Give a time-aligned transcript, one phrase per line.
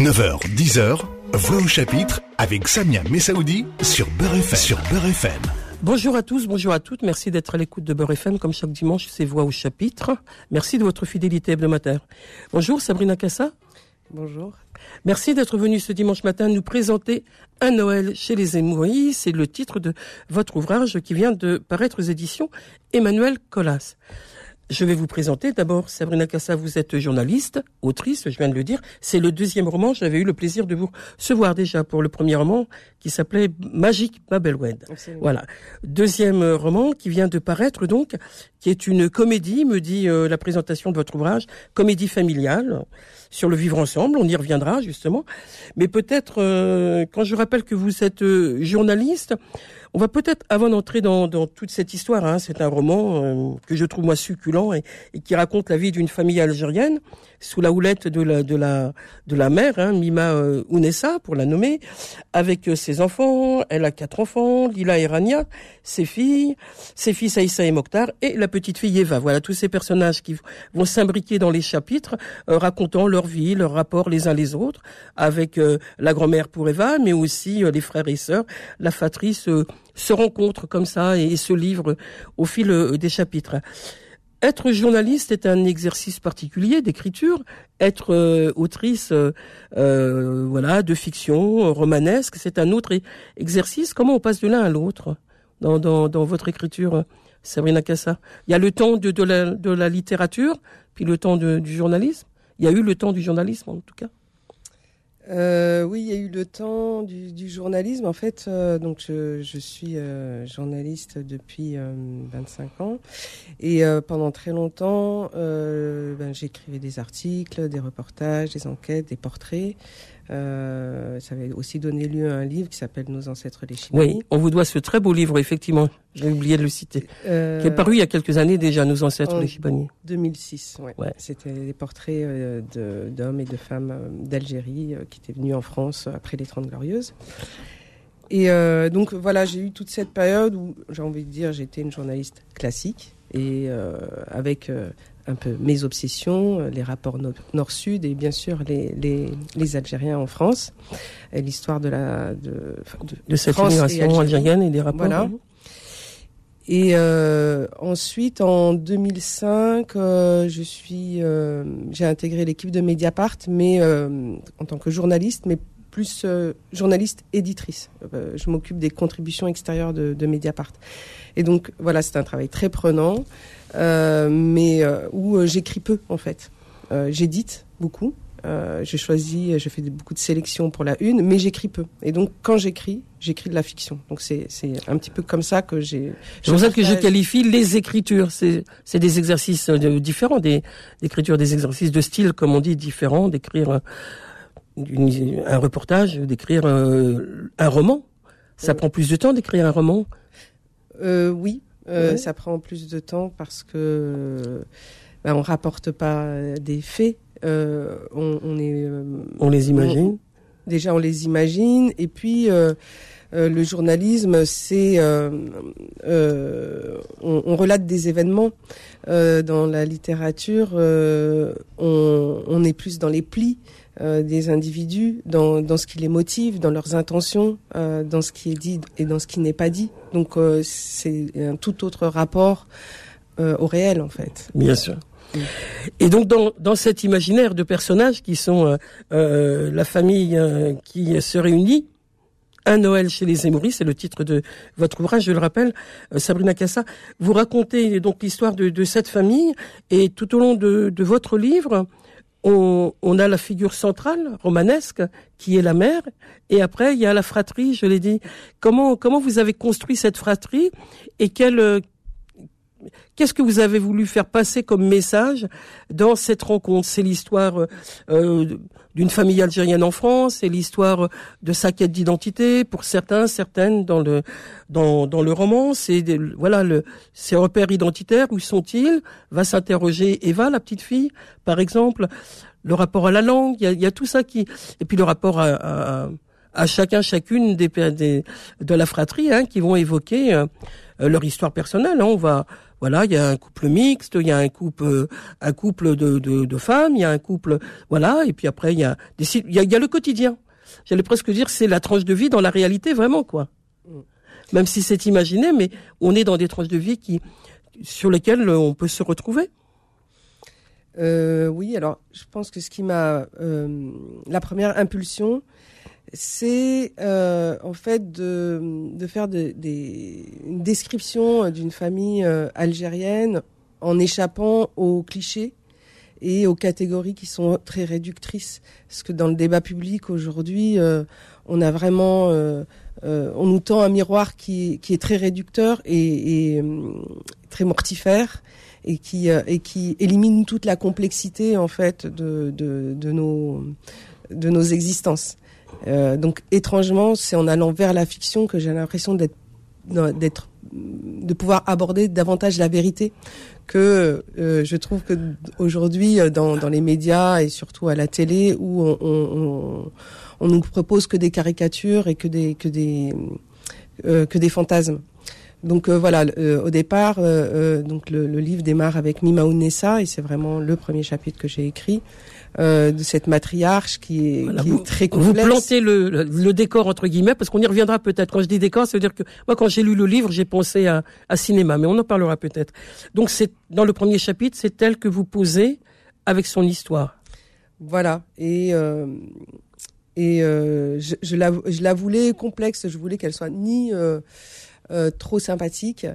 [0.00, 0.98] 9h, 10h,
[1.34, 4.58] Voix au chapitre avec Samia Messaoudi sur Beurre FM.
[4.58, 5.42] Sur Beurre FM.
[5.82, 7.02] Bonjour à tous, bonjour à toutes.
[7.02, 10.16] Merci d'être à l'écoute de Beurre FM comme chaque dimanche, c'est Voix au chapitre.
[10.50, 12.00] Merci de votre fidélité hebdomadaire.
[12.50, 13.52] Bonjour Sabrina Cassa.
[14.10, 14.54] Bonjour.
[15.04, 17.22] Merci d'être venu ce dimanche matin nous présenter
[17.60, 19.12] Un Noël chez les Émouris.
[19.12, 19.92] C'est le titre de
[20.30, 22.48] votre ouvrage qui vient de paraître aux éditions
[22.94, 23.96] Emmanuel Collas.
[24.70, 28.62] Je vais vous présenter d'abord Sabrina Cassa, vous êtes journaliste, autrice, je viens de le
[28.62, 28.80] dire.
[29.00, 32.36] C'est le deuxième roman, j'avais eu le plaisir de vous recevoir déjà pour le premier
[32.36, 32.68] roman
[33.00, 34.84] qui s'appelait Magic Babelwed.
[35.20, 35.42] Voilà.
[35.82, 38.14] Deuxième roman qui vient de paraître donc,
[38.60, 42.84] qui est une comédie, me dit euh, la présentation de votre ouvrage, comédie familiale
[43.28, 45.24] sur le vivre ensemble, on y reviendra justement.
[45.74, 49.34] Mais peut-être, euh, quand je rappelle que vous êtes euh, journaliste,
[49.92, 53.74] on va peut-être, avant d'entrer dans, toute cette histoire, hein, c'est un roman euh, que
[53.74, 54.84] je trouve moi succulent et,
[55.24, 57.00] qui raconte la vie d'une famille algérienne
[57.40, 58.92] sous la houlette de la de la
[59.26, 61.80] de la mère, hein, Mima euh, Ounessa pour la nommer,
[62.32, 63.62] avec euh, ses enfants.
[63.68, 65.44] Elle a quatre enfants, Lila et Rania,
[65.82, 66.56] ses filles,
[66.94, 69.18] ses fils Aïssa et Mokhtar et la petite fille Eva.
[69.18, 70.36] Voilà tous ces personnages qui
[70.72, 74.82] vont s'imbriquer dans les chapitres, racontant leur vie, leur rapport les uns les autres,
[75.16, 75.58] avec
[75.98, 78.44] la grand-mère pour Eva, mais aussi les frères et sœurs,
[78.78, 79.48] la fatrice
[79.94, 81.96] se rencontrent comme ça et, se livrent
[82.36, 83.56] au fil euh, des chapitres.
[84.42, 87.42] Être journaliste est un exercice particulier d'écriture.
[87.78, 92.98] Être euh, autrice, euh, voilà, de fiction romanesque, c'est un autre
[93.36, 93.92] exercice.
[93.92, 95.16] Comment on passe de l'un à l'autre
[95.60, 97.04] dans, votre écriture,
[97.42, 98.18] Sabrina Cassa?
[98.46, 100.56] Il y a le temps de la littérature,
[100.94, 102.26] puis le temps du journalisme?
[102.58, 104.08] Il y a eu le temps du journalisme, en tout cas?
[105.30, 108.06] Euh, oui, il y a eu le temps du, journalisme.
[108.06, 112.98] En fait, euh, donc je, suis euh, journaliste depuis 25 ans
[113.60, 119.76] et pendant très longtemps, ben, j'écrivais des articles, des reportages, des enquêtes, des portraits.
[120.30, 124.14] Euh, ça avait aussi donné lieu à un livre qui s'appelle Nos ancêtres les Chibani.
[124.14, 125.88] Oui, on vous doit ce très beau livre, effectivement.
[126.14, 127.06] J'ai oublié de le citer.
[127.26, 129.88] Euh, qui est paru il y a quelques années déjà, Nos ancêtres les Chibani.
[130.04, 131.12] 2006, ouais.
[131.16, 136.36] C'était des portraits euh, d'hommes et de femmes d'Algérie qui étaient venus en France après
[136.36, 137.14] les Trente Glorieuses.
[138.30, 138.48] Et
[138.92, 142.44] donc voilà, j'ai eu toute cette période où j'ai envie de dire j'étais une journaliste
[142.54, 143.68] classique et
[144.28, 144.70] avec
[145.30, 147.18] un peu mes obsessions, euh, les rapports
[147.54, 150.72] nord-sud et bien sûr les, les, les, Algériens en France,
[151.32, 152.76] l'histoire de la de,
[153.28, 155.06] de, cette immigration algérienne et des rapports.
[155.06, 155.28] Voilà.
[156.72, 163.82] Et euh, ensuite, en 2005, euh, je suis, euh, j'ai intégré l'équipe de Mediapart, mais
[163.82, 165.58] en tant que journaliste, mais
[165.90, 166.24] plus
[166.72, 167.90] journaliste éditrice.
[168.12, 170.70] je m'occupe des contributions extérieures de, de Mediapart.
[171.34, 173.24] Et donc voilà, c'est un travail très prenant.
[173.74, 176.50] Euh, mais euh, où euh, j'écris peu en fait.
[177.10, 178.14] J'édite beaucoup.
[178.44, 181.84] Euh, je choisis, je fais beaucoup de sélections pour la une, mais j'écris peu.
[182.02, 184.00] Et donc, quand j'écris, j'écris de la fiction.
[184.08, 184.48] Donc, c'est
[184.88, 186.12] un petit peu comme ça que j'ai.
[186.42, 188.32] C'est pour ça que je qualifie les écritures.
[188.32, 188.64] C'est
[188.94, 190.62] des exercices différents, des
[191.00, 193.80] écritures, des exercices de style, comme on dit, différents, d'écrire
[194.76, 198.04] un reportage, d'écrire un roman.
[198.56, 200.06] Ça prend plus de temps d'écrire un roman?
[201.02, 204.64] Euh, oui, euh, ça prend plus de temps parce que
[205.24, 207.16] ben, on rapporte pas des faits.
[207.44, 210.18] Euh, on, est, euh, on les imagine.
[210.66, 211.92] déjà, on les imagine.
[211.98, 212.48] Et puis,
[213.32, 214.98] le journalisme, c'est
[217.22, 218.50] on, relate des événements.
[219.06, 223.58] dans la littérature, on, on, est plus dans les plis.
[224.00, 228.32] Euh, des individus dans, dans ce qui les motive, dans leurs intentions, euh, dans ce
[228.32, 229.90] qui est dit et dans ce qui n'est pas dit.
[230.14, 232.66] Donc euh, c'est un tout autre rapport
[233.38, 234.48] au réel en fait.
[234.54, 234.96] Bien sûr.
[235.98, 238.76] Et donc dans, dans cet imaginaire de personnages qui sont
[239.10, 240.38] la famille
[240.84, 241.86] qui se réunit,
[242.66, 244.42] un Noël chez les Émouris, c'est le titre de
[244.76, 245.72] votre ouvrage, je le rappelle,
[246.16, 246.84] Sabrina Cassa.
[247.18, 249.54] Vous racontez donc l'histoire de, de, cette famille
[249.90, 251.86] et tout au long de, de votre livre,
[252.42, 255.02] on, a la figure centrale romanesque
[255.38, 256.02] qui est la mère,
[256.48, 257.74] et après il y a la fratrie.
[257.74, 258.20] Je l'ai dit.
[258.60, 260.70] Comment comment vous avez construit cette fratrie
[261.18, 261.82] et quelle
[263.16, 265.46] Qu'est-ce que vous avez voulu faire passer comme message
[265.90, 266.86] dans cette rencontre?
[266.86, 267.66] C'est l'histoire
[268.10, 268.56] euh,
[268.94, 271.08] d'une famille algérienne en France, c'est l'histoire
[271.42, 274.22] de sa quête d'identité pour certains, certaines dans le
[274.68, 275.74] dans, dans le roman.
[275.74, 276.04] C'est
[276.36, 278.26] voilà le ses repères identitaires.
[278.30, 279.02] Où sont-ils?
[279.30, 281.10] Va s'interroger Eva, la petite fille,
[281.44, 282.06] par exemple.
[282.62, 284.46] Le rapport à la langue, il y a, y a, tout ça qui
[284.80, 286.08] et puis le rapport à, à,
[286.52, 288.24] à chacun, chacune des, des
[288.60, 290.46] de la fratrie hein, qui vont évoquer euh,
[290.98, 292.00] leur histoire personnelle.
[292.00, 292.04] Hein.
[292.04, 292.46] On va
[292.80, 295.06] voilà, il y a un couple mixte, il y a un couple,
[295.40, 297.58] un couple de, de, de femmes, il y a un couple,
[297.90, 299.88] voilà, et puis après il y a des, il y a, il y a le
[299.88, 300.38] quotidien.
[300.84, 303.48] J'allais presque dire c'est la tranche de vie dans la réalité vraiment quoi.
[303.86, 304.00] Mm.
[304.52, 307.20] Même si c'est imaginé, mais on est dans des tranches de vie qui,
[307.82, 309.50] sur lesquelles on peut se retrouver.
[310.98, 313.92] Euh, oui, alors je pense que ce qui m'a euh,
[314.26, 315.42] la première impulsion,
[316.12, 318.60] c'est euh, en fait de,
[318.92, 323.42] de faire de, des, une description d'une famille euh, algérienne
[323.80, 325.52] en échappant aux clichés
[326.20, 328.60] et aux catégories qui sont très réductrices.
[328.88, 331.04] Parce que dans le débat public aujourd'hui, euh,
[331.46, 332.28] on a vraiment,
[333.02, 336.64] on nous tend un miroir qui, qui est très réducteur et, et
[337.48, 338.42] très mortifère
[338.84, 343.64] et qui et qui élimine toute la complexité en fait de de, de nos
[344.30, 345.36] de nos existences.
[345.86, 349.34] Euh, donc étrangement, c'est en allant vers la fiction que j'ai l'impression d'être
[349.86, 353.12] d'être de pouvoir aborder davantage la vérité
[353.66, 355.14] que euh, je trouve que
[355.58, 359.90] aujourd'hui euh, dans, dans les médias et surtout à la télé où on, on,
[360.40, 363.12] on nous propose que des caricatures et que des que des
[364.04, 365.00] euh, que des fantasmes.
[365.62, 370.06] Donc euh, voilà, euh, au départ, donc le, le, livre démarre avec Mima Nessa et
[370.06, 372.02] c'est vraiment le premier chapitre que j'ai écrit.
[372.58, 375.38] Euh, de cette matriarche qui est, qui est très complexe.
[375.38, 378.32] Vous plantez le, le, décor entre guillemets parce qu'on y reviendra peut-être.
[378.32, 380.44] Quand je dis décor, ça veut dire que moi quand j'ai lu le livre, j'ai
[380.44, 382.72] pensé à, à, cinéma, mais on en parlera peut-être.
[383.14, 385.78] Donc c'est dans le premier chapitre, c'est elle que vous posez
[386.26, 387.20] avec son histoire.
[387.78, 389.06] Voilà et euh,
[390.16, 392.88] et euh, je, je, la, je la voulais complexe.
[392.88, 394.20] Je voulais qu'elle soit ni euh, euh,
[395.18, 396.06] trop sympathique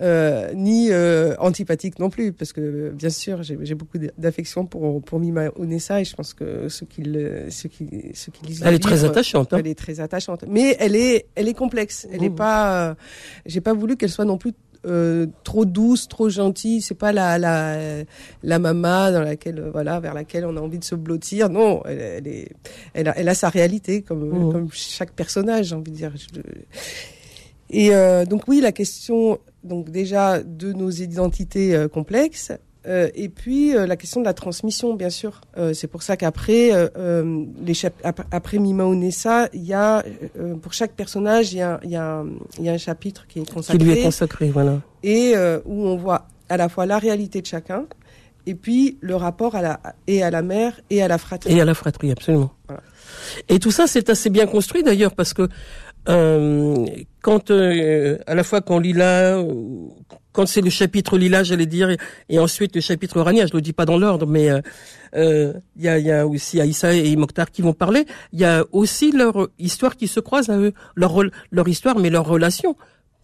[0.00, 5.18] euh, ni euh, antipathique non plus, parce que bien sûr, j'ai beaucoup d'affection pour pour
[5.20, 7.02] Mima Onessa et je pense que ceux qui
[7.50, 9.52] ceux qui ceux qui lisent elle est très attachante.
[9.52, 9.58] Hein.
[9.60, 12.08] Elle est très attachante, mais elle est elle est complexe.
[12.10, 12.34] Elle est mmh.
[12.34, 12.90] pas.
[12.90, 12.94] Euh,
[13.44, 14.54] j'ai pas voulu qu'elle soit non plus
[14.86, 16.80] euh, trop douce, trop gentille.
[16.80, 18.04] C'est pas la la
[18.42, 21.50] la mama dans laquelle voilà vers laquelle on a envie de se blottir.
[21.50, 22.52] Non, elle, elle est
[22.94, 24.52] elle a, elle a sa réalité comme mmh.
[24.52, 26.12] comme chaque personnage, j'ai envie de dire.
[26.16, 26.40] Je,
[27.70, 32.52] et euh, donc oui, la question donc déjà de nos identités euh, complexes.
[32.86, 35.42] Euh, et puis euh, la question de la transmission, bien sûr.
[35.58, 37.74] Euh, c'est pour ça qu'après euh, les
[38.30, 40.02] après Mima Onessa, il y a
[40.62, 42.24] pour chaque personnage, il y a, y, a,
[42.58, 43.78] y a un chapitre qui est consacré.
[43.78, 44.80] Qui lui est consacré, voilà.
[45.02, 45.34] Et
[45.66, 47.84] où on voit à la fois la réalité de chacun
[48.46, 51.52] et puis le rapport à la et à la mère et à la fratrie.
[51.52, 52.50] Et à la fratrie, absolument.
[52.66, 52.82] Voilà.
[53.50, 55.48] Et tout ça, c'est assez bien construit d'ailleurs parce que
[56.08, 56.86] euh,
[57.22, 59.42] quand euh, à la fois quand Lila,
[60.32, 61.94] quand c'est le chapitre Lila, j'allais dire,
[62.28, 64.60] et ensuite le chapitre Rania, je le dis pas dans l'ordre, mais euh,
[65.14, 68.06] euh, il y, a, y, a, aussi Aïssa et Mokhtar qui vont parler.
[68.32, 72.10] Il y a aussi leur histoire qui se croise à eux, leur leur histoire, mais
[72.10, 72.76] leur relation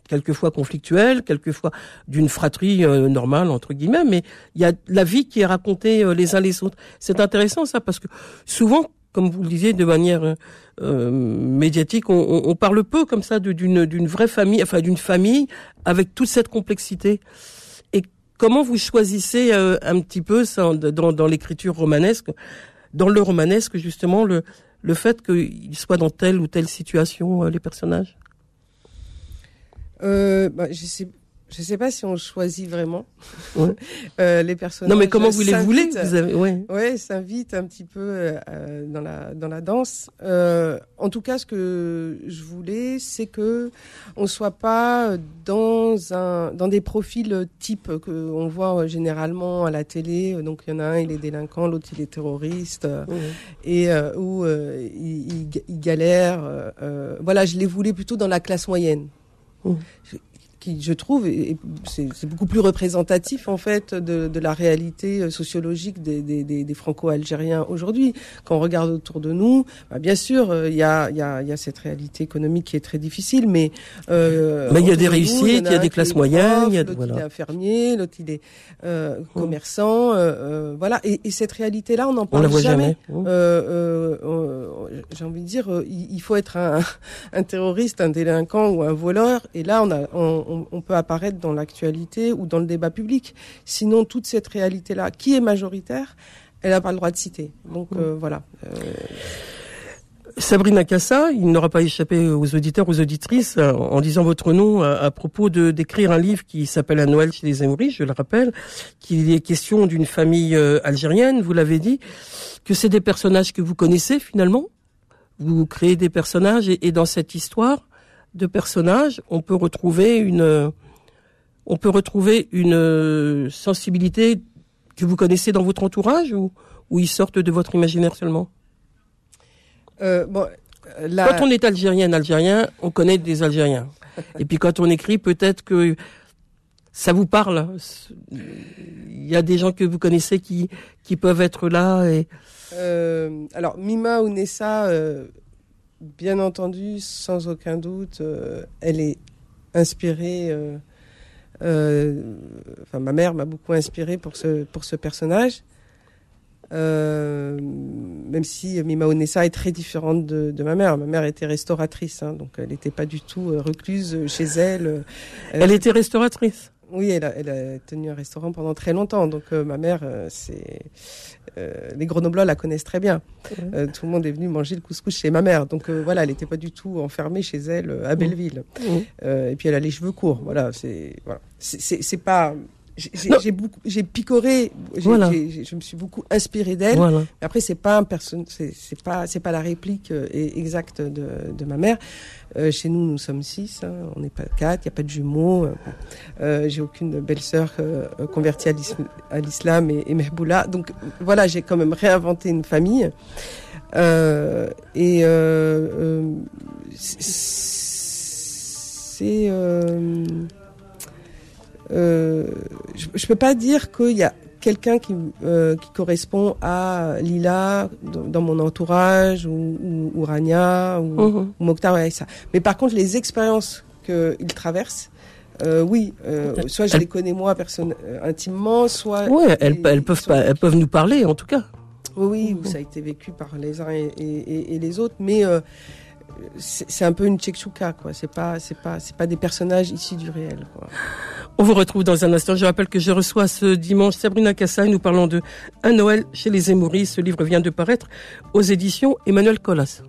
[0.09, 1.73] quelquefois conflictuelle, quelquefois
[2.07, 4.23] d'une fratrie normale entre guillemets, mais
[4.55, 6.79] il y a la vie qui est racontée les uns les autres.
[7.01, 8.07] C'est intéressant ça parce que
[8.45, 8.87] souvent
[9.17, 10.37] comme vous le disiez, de manière
[10.83, 15.47] euh, médiatique, on, parle peu comme ça d'une d'une vraie famille, enfin d'une famille
[15.87, 17.21] avec toute cette complexité.
[17.95, 18.03] Et
[18.37, 22.27] comment vous choisissez euh, un petit peu ça dans, dans l'écriture romanesque,
[22.93, 24.43] dans le romanesque justement le
[24.83, 28.19] le fait qu'ils soient dans telle ou telle situation euh, les personnages?
[30.03, 31.09] Euh, bah, je sais
[31.49, 33.07] je sais pas si on choisit vraiment
[33.55, 33.77] ouais.
[34.21, 34.93] euh, les personnages.
[34.93, 36.65] Non, mais comment vous les voulez vous avez, ouais.
[36.69, 40.11] ouais, s'invite un petit peu euh, dans la dans la danse.
[40.23, 43.71] Euh, en tout cas, ce que je voulais, c'est que
[44.17, 49.85] on soit pas dans un dans des profils types que on voit généralement à la
[49.85, 50.35] télé.
[50.43, 52.89] Donc il y en a un, il est délinquant, l'autre il est terroriste,
[53.65, 56.73] et où il, il, il, galère.
[57.21, 59.09] Voilà, je les voulais plutôt dans la classe moyenne.
[60.67, 61.29] Qui, je trouve,
[61.85, 66.65] c'est beaucoup plus représentatif en fait de, de la réalité euh, sociologique des, des, des,
[66.65, 68.15] des Franco-Algériens aujourd'hui.
[68.45, 71.43] Quand on regarde autour de nous, bah, bien sûr, euh, il y, a, y, a,
[71.43, 73.71] y a cette réalité économique qui est très difficile, mais
[74.11, 76.79] euh, mais il y a des réussites, il y a des classes moyennes, il y
[76.79, 77.15] a l'autre voilà.
[77.15, 78.41] il est infirmier, l'autre il est
[78.83, 79.25] euh, mmh.
[79.35, 81.01] commerçant, euh, voilà.
[81.05, 82.97] Et, et cette réalité-là, on n'en parle on la voit jamais.
[83.09, 83.21] jamais.
[83.21, 85.03] Mmh.
[85.17, 86.81] J'ai envie de dire, il, faut être un,
[87.33, 91.39] un terroriste, un délinquant ou un voleur, et là on a on, on, peut apparaître
[91.39, 93.35] dans l'actualité ou dans le débat public.
[93.65, 96.17] Sinon, toute cette réalité-là, qui est majoritaire,
[96.63, 97.53] elle n'a pas le droit de citer.
[97.73, 97.99] Donc mmh.
[97.99, 98.43] euh, voilà.
[98.65, 98.71] Euh...
[100.39, 104.83] Sabrina Cassa, il n'aura pas échappé aux auditeurs, aux auditrices, euh, en disant votre nom
[104.83, 108.05] à, à propos de d'écrire un livre qui s'appelle À Noël chez les Amoris, je
[108.05, 108.53] le rappelle,
[109.01, 112.01] qu'il est question d'une famille algérienne, vous l'avez dit,
[112.65, 114.67] que c'est des personnages que vous connaissez finalement.
[115.39, 117.87] Vous créez des personnages et, et dans cette histoire,
[118.37, 120.73] de personnages, on peut retrouver une
[121.67, 124.41] on peut retrouver une euh, sensibilité
[124.97, 126.53] que vous connaissez dans votre entourage ou,
[126.91, 128.49] ou ils sortent de votre imaginaire seulement?
[130.01, 130.47] Euh, bon,
[131.01, 133.89] la- Quand on est algérien, algérien, on connaît des Algériens.
[134.39, 135.97] Et puis quand on écrit, peut-être que
[136.93, 137.69] ça vous parle.
[138.31, 140.71] Il y a des gens que vous connaissez qui,
[141.03, 142.09] qui peuvent être là.
[142.09, 142.27] Et...
[142.75, 145.27] Euh, alors, Mima Ounessa, euh,
[146.01, 149.19] bien entendu, sans aucun doute, euh, elle est
[149.75, 150.51] inspirée.
[150.51, 150.77] euh,
[151.63, 152.35] euh,
[152.83, 155.63] enfin, ma mère m'a beaucoup inspirée pour ce, personnage.
[156.71, 160.99] Même si Mima Ounessa est très différente de, ma mère.
[160.99, 165.05] Ma mère était restauratrice, hein, donc elle n'était pas du tout recluse chez elle.
[165.53, 166.73] Elle était restauratrice.
[166.93, 169.27] Oui, elle a, elle a tenu un restaurant pendant très longtemps.
[169.27, 170.81] Donc euh, ma mère, euh, c'est
[171.59, 173.23] euh, les Grenoblois la connaissent très bien.
[173.75, 175.67] Euh, tout le monde est venu manger le couscous chez ma mère.
[175.67, 178.63] Donc voilà, elle n'était pas du tout enfermée chez elle à Belleville.
[178.81, 179.05] Mhm.
[179.25, 180.41] Euh, et puis elle a les cheveux courts.
[180.45, 182.55] Voilà, c'est voilà, c'est pas.
[182.97, 184.73] J'ai- beaucoup, j'ai picoré.
[184.97, 185.31] Voilà.
[185.31, 186.97] je me suis beaucoup inspirée d'elle.
[186.97, 187.23] Voilà.
[187.43, 188.45] Après, c'est pas un person...
[188.49, 191.99] c'est pas c'est pas la réplique euh, exacte de, de ma mère.
[192.57, 193.81] Euh, chez nous, nous sommes six.
[193.85, 194.85] hein, on n'est pas quatre.
[194.85, 195.67] Il y a pas de jumeaux.
[195.67, 195.75] euh.
[196.41, 198.97] Euh, j'ai aucune belle-sœur euh, convertie à l'is-
[199.31, 200.67] à l'islam et, et Mehboula.
[200.67, 203.11] Donc voilà, j'ai quand même réinventé une famille.
[203.95, 206.33] Euh, et euh, euh,
[206.95, 209.51] c'est
[211.93, 212.47] euh,
[212.95, 215.15] je, je peux pas dire qu'il y a quelqu'un qui,
[215.45, 219.51] euh, qui correspond à Lila dans, dans mon entourage ou,
[219.83, 221.53] ou, ou Rania ou, Mhm.
[221.61, 222.27] ou Mokhtar ou Aïssa.
[222.53, 225.11] Mais par contre, les expériences qu'ils traversent,
[225.63, 229.81] euh, oui, euh, soit je Elle- les connais moi personne, euh, intimement, soit Ouais, elles,
[230.03, 231.65] peuvent pas, elles peuvent nous parler en tout cas.
[232.17, 234.99] oui, oui, où ça a été vécu par les uns et, et- et- et les
[234.99, 235.61] autres, mais euh,
[236.59, 238.13] c'est un peu une tchèque-chouka, quoi.
[238.13, 240.67] C'est pas, c'est pas, pas des personnages issus du réel.
[241.59, 242.55] On vous retrouve dans un instant.
[242.57, 244.89] Je rappelle que je reçois ce dimanche Sabrina Kassai.
[244.89, 245.41] Nous parlons de
[245.83, 247.07] Un Noël chez les Émouris.
[247.07, 248.09] Ce livre vient de paraître
[248.53, 250.03] aux éditions Emmanuel Collas.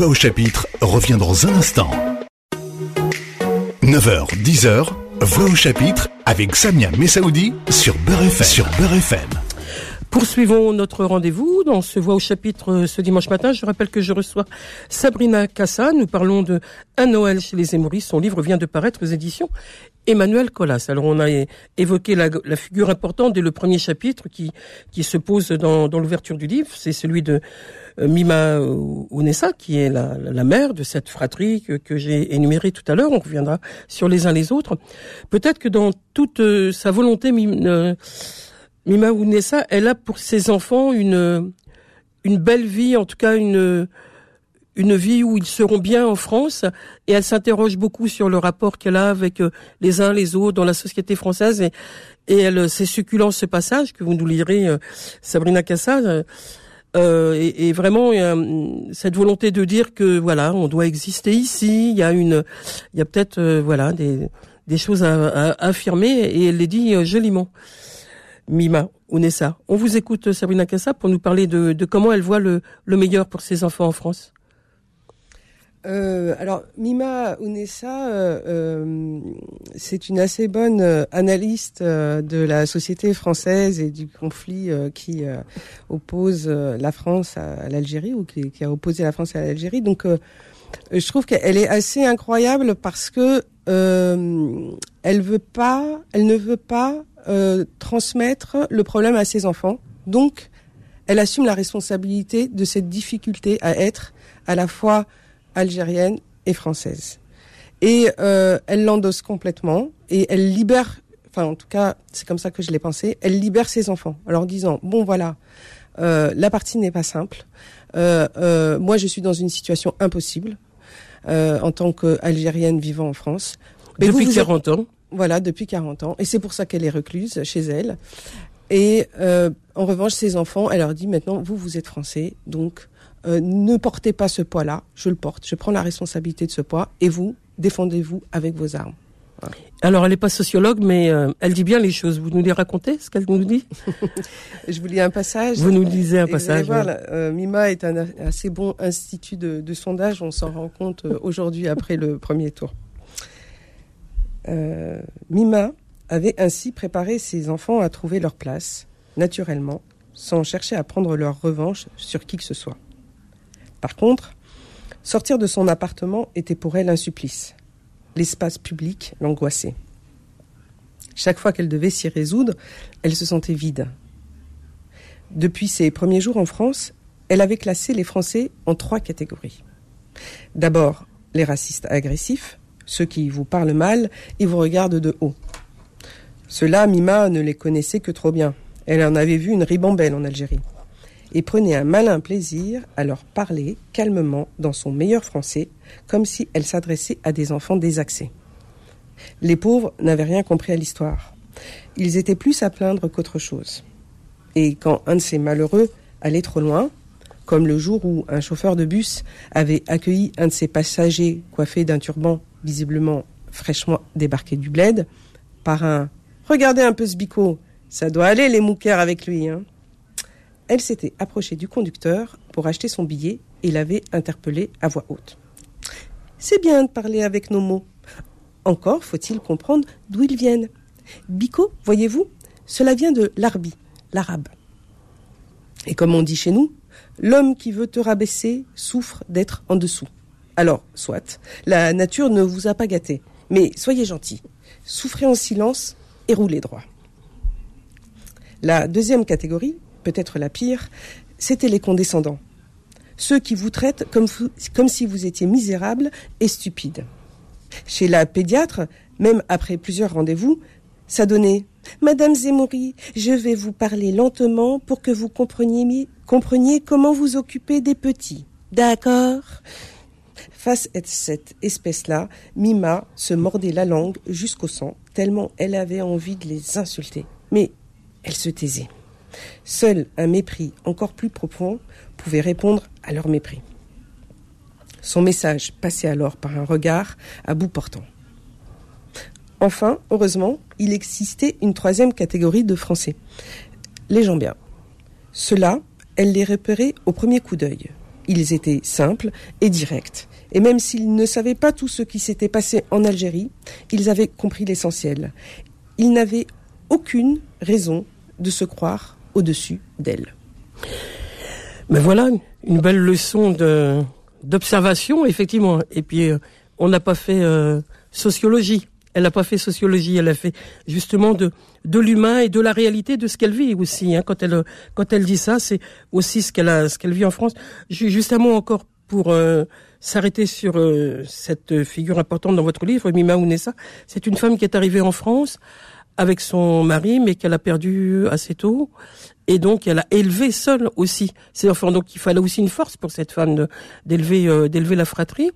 [0.00, 1.90] Voix au chapitre revient dans un instant.
[3.82, 4.88] 9h, 10h,
[5.20, 8.46] Voix au chapitre avec Samia Messaoudi sur Beurre FM.
[8.46, 8.94] Sur Beurre.
[10.10, 13.52] Poursuivons notre rendez-vous dans ce voix au chapitre euh, ce dimanche matin.
[13.52, 14.46] Je rappelle que je reçois
[14.88, 15.92] Sabrina Cassa.
[15.92, 16.60] Nous parlons de
[16.96, 18.00] Un Noël chez les Émouris.
[18.00, 19.50] Son livre vient de paraître aux éditions
[20.10, 20.86] Emmanuel Collas.
[20.88, 21.28] Alors on a
[21.76, 24.50] évoqué la, figure importante dès le premier chapitre qui,
[24.90, 26.68] qui se pose dans, dans l'ouverture du livre.
[26.74, 27.40] C'est celui de
[27.98, 32.94] euh, Mima Ounessa, qui est la, mère de cette fratrie que, j'ai énumérée tout à
[32.94, 33.12] l'heure.
[33.12, 34.78] On reviendra sur les uns les autres.
[35.30, 37.94] Peut-être que dans toute euh, sa volonté, euh,
[38.86, 41.52] Mima Ounessa, elle a pour ses enfants une
[42.22, 43.88] une belle vie, en tout cas une
[44.80, 46.64] une vie où ils seront bien en France.
[47.06, 50.56] Et elle s'interroge beaucoup sur le rapport qu'elle a avec euh, les uns les autres
[50.56, 51.62] dans la société française.
[52.28, 54.78] Et elle c'est succulent ce passage que vous nous lirez euh,
[55.22, 55.98] Sabrina Cassa.
[55.98, 56.22] Euh,
[56.96, 61.92] euh, et, vraiment euh, cette volonté de dire que voilà on doit exister ici.
[61.92, 62.42] Il y a une
[62.94, 66.08] il y a peut-être euh, voilà des choses à, affirmer.
[66.08, 67.50] Et elle les dit euh, joliment.
[68.48, 69.58] Mima Ounessa.
[69.68, 72.96] On vous écoute, Sabrina Kassa, pour nous parler de, de comment elle voit le, le
[72.96, 74.32] meilleur pour ses enfants en France.
[75.86, 79.20] Euh, alors, Mima Ounessa, euh, euh,
[79.76, 85.22] c'est une assez bonne euh, analyste euh, de la société française et du conflit qui
[85.88, 89.82] oppose la France à, l'Algérie ou qui, a opposé la France à l'Algérie.
[89.82, 90.06] Donc,
[90.92, 97.04] je trouve qu'elle est assez incroyable parce que elle veut pas, elle ne veut pas
[97.78, 99.78] transmettre le problème à ses enfants.
[100.06, 100.50] Donc,
[101.06, 104.12] elle assume la responsabilité de cette difficulté à être
[104.46, 105.06] à la fois
[105.54, 107.18] algérienne et française.
[107.82, 112.50] Et euh, elle l'endosse complètement et elle libère, enfin en tout cas c'est comme ça
[112.50, 115.36] que je l'ai pensé, elle libère ses enfants en leur disant bon voilà,
[115.98, 117.46] euh, la partie n'est pas simple,
[117.96, 120.58] euh, euh, moi je suis dans une situation impossible
[121.28, 123.54] euh, en tant qu'Algérienne vivant en France.
[123.98, 124.86] Mais Depuis vous, vous êtes- 40 ans.
[125.10, 126.16] voilà, depuis 40 ans.
[126.18, 127.96] Et c'est pour ça qu'elle est recluse chez elle.
[128.70, 132.88] Et euh, en revanche, ses enfants, elle leur dit maintenant, vous, vous êtes français, donc
[133.26, 134.82] euh, ne portez pas ce poids-là.
[134.94, 135.46] Je le porte.
[135.46, 136.90] Je prends la responsabilité de ce poids.
[137.00, 138.94] Et vous, défendez-vous avec vos armes.
[139.82, 142.20] Alors, elle n'est pas sociologue, mais euh, elle dit bien les choses.
[142.20, 143.66] Vous nous les racontez, ce qu'elle nous dit?
[144.68, 145.56] Je vous lis un passage.
[145.58, 146.66] Vous nous lisez un Et vous allez passage.
[146.66, 146.86] voir, oui.
[146.86, 150.20] là, euh, Mima est un assez bon institut de, de sondage.
[150.20, 152.74] On s'en rend compte aujourd'hui après le premier tour.
[154.48, 155.00] Euh,
[155.30, 155.72] Mima
[156.08, 158.86] avait ainsi préparé ses enfants à trouver leur place,
[159.16, 159.80] naturellement,
[160.12, 162.76] sans chercher à prendre leur revanche sur qui que ce soit.
[163.80, 164.34] Par contre,
[165.02, 167.54] sortir de son appartement était pour elle un supplice.
[168.16, 169.74] L'espace public l'angoissait.
[171.14, 172.54] Chaque fois qu'elle devait s'y résoudre,
[173.02, 173.88] elle se sentait vide.
[175.30, 176.92] Depuis ses premiers jours en France,
[177.28, 179.62] elle avait classé les Français en trois catégories.
[180.54, 185.34] D'abord, les racistes agressifs, ceux qui vous parlent mal et vous regardent de haut.
[186.48, 188.54] Ceux-là, Mima ne les connaissait que trop bien.
[188.86, 190.58] Elle en avait vu une ribambelle en Algérie.
[191.32, 195.68] Et prenait un malin plaisir à leur parler calmement dans son meilleur français,
[196.06, 198.30] comme si elle s'adressait à des enfants désaxés.
[199.42, 201.34] Les pauvres n'avaient rien compris à l'histoire.
[201.96, 203.84] Ils étaient plus à plaindre qu'autre chose.
[204.54, 206.90] Et quand un de ces malheureux allait trop loin,
[207.44, 211.84] comme le jour où un chauffeur de bus avait accueilli un de ses passagers coiffé
[211.84, 215.06] d'un turban visiblement fraîchement débarqué du bled,
[215.64, 216.08] par un
[216.50, 219.48] Regardez un peu ce bico, ça doit aller les mouquères avec lui.
[219.48, 219.62] Hein.
[220.70, 225.36] Elle s'était approchée du conducteur pour acheter son billet et l'avait interpellé à voix haute.
[226.38, 227.84] C'est bien de parler avec nos mots.
[228.64, 230.68] Encore faut-il comprendre d'où ils viennent.
[231.28, 232.28] Bico, voyez-vous,
[232.66, 233.74] cela vient de l'arbi,
[234.12, 234.46] l'arabe.
[235.88, 236.72] Et comme on dit chez nous,
[237.18, 240.06] l'homme qui veut te rabaisser souffre d'être en dessous.
[240.54, 244.40] Alors, soit, la nature ne vous a pas gâté, mais soyez gentil,
[244.84, 245.96] souffrez en silence
[246.28, 246.84] et roulez droit.
[248.62, 250.88] La deuxième catégorie, peut-être la pire,
[251.38, 252.38] c'était les condescendants.
[253.16, 256.10] Ceux qui vous traitent comme, si vous étiez misérable
[256.40, 257.04] et stupide.
[257.86, 258.82] Chez la pédiatre,
[259.18, 260.60] même après plusieurs rendez-vous,
[261.06, 261.66] ça donnait
[262.00, 267.80] Madame Zemouri, je vais vous parler lentement pour que vous compreniez, compreniez comment vous occuper
[267.80, 268.46] des petits.
[268.72, 269.42] D'accord
[270.52, 276.36] Face à cette espèce-là, Mima se mordait la langue jusqu'au sang, tellement elle avait envie
[276.36, 277.26] de les insulter.
[277.50, 277.72] Mais
[278.22, 278.88] elle se taisait.
[279.64, 281.78] Seul un mépris encore plus profond
[282.16, 283.62] pouvait répondre à leur mépris.
[285.02, 288.04] Son message passait alors par un regard à bout portant.
[289.60, 293.14] Enfin, heureusement, il existait une troisième catégorie de Français.
[294.08, 294.54] Les gens bien.
[295.32, 295.80] Ceux-là,
[296.16, 297.90] elle les repérait au premier coup d'œil.
[298.26, 300.28] Ils étaient simples et directs.
[300.52, 303.50] Et même s'ils ne savaient pas tout ce qui s'était passé en Algérie,
[303.92, 305.32] ils avaient compris l'essentiel.
[305.98, 306.46] Ils n'avaient
[306.88, 308.04] aucune raison
[308.38, 310.34] de se croire au-dessus d'elle.
[311.88, 312.28] Mais voilà,
[312.64, 314.00] une belle leçon de
[314.42, 315.80] d'observation, effectivement.
[315.90, 316.38] Et puis, euh,
[316.78, 318.86] on n'a pas fait euh, sociologie.
[319.12, 320.16] Elle n'a pas fait sociologie.
[320.16, 320.54] Elle a fait
[320.86, 321.50] justement de
[321.84, 324.14] de l'humain et de la réalité de ce qu'elle vit aussi.
[324.16, 324.22] Hein.
[324.24, 324.62] Quand elle
[324.94, 325.80] quand elle dit ça, c'est
[326.12, 327.52] aussi ce qu'elle a ce qu'elle vit en France.
[327.90, 329.64] Ju- Juste un mot encore pour euh,
[329.98, 330.74] s'arrêter sur
[331.26, 333.72] cette figure importante dans votre livre, Mima Ounessa.
[334.06, 335.58] C'est une femme qui est arrivée en France
[336.20, 338.90] avec son mari, mais qu'elle a perdu assez tôt.
[339.46, 341.90] Et donc, elle a élevé seule aussi ses enfants.
[341.90, 343.66] Donc, il fallait aussi une force pour cette femme
[344.04, 345.50] d'élever euh, d'élever la fratrie.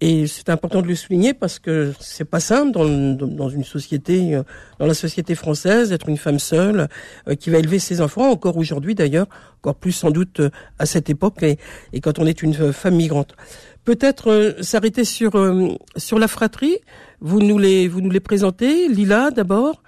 [0.00, 4.42] Et c'est important de le souligner parce que c'est pas simple dans, une société, euh,
[4.78, 6.88] dans la société française, d'être une femme seule
[7.28, 9.26] euh, qui va élever ses enfants, encore aujourd'hui d'ailleurs,
[9.58, 10.40] encore plus sans doute
[10.78, 11.58] à cette époque et,
[12.00, 13.36] quand on est une femme migrante.
[13.84, 16.78] Peut-être euh, s'arrêter sur euh, sur la fratrie.
[17.20, 19.82] Vous nous les vous nous les présentez, Lila d'abord.